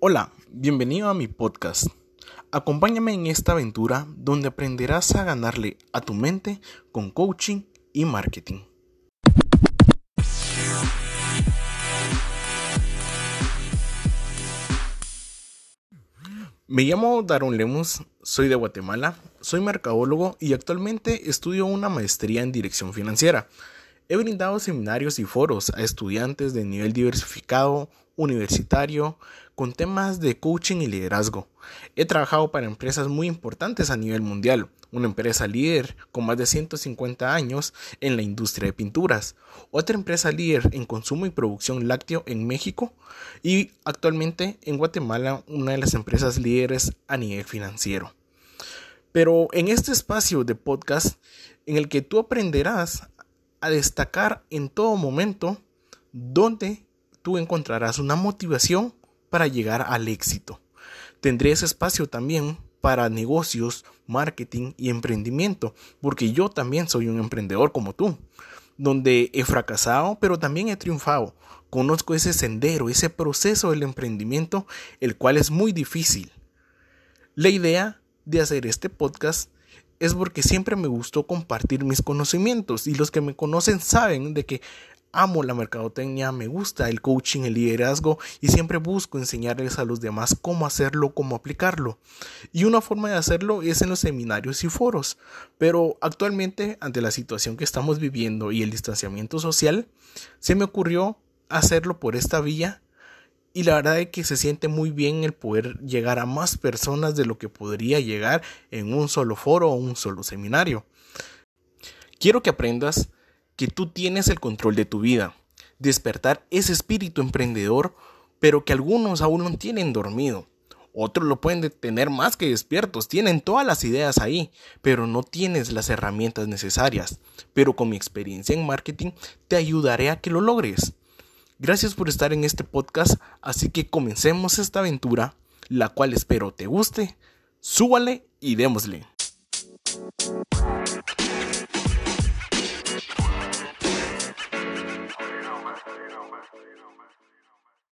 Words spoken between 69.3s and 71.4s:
he fracasado, pero también he triunfado.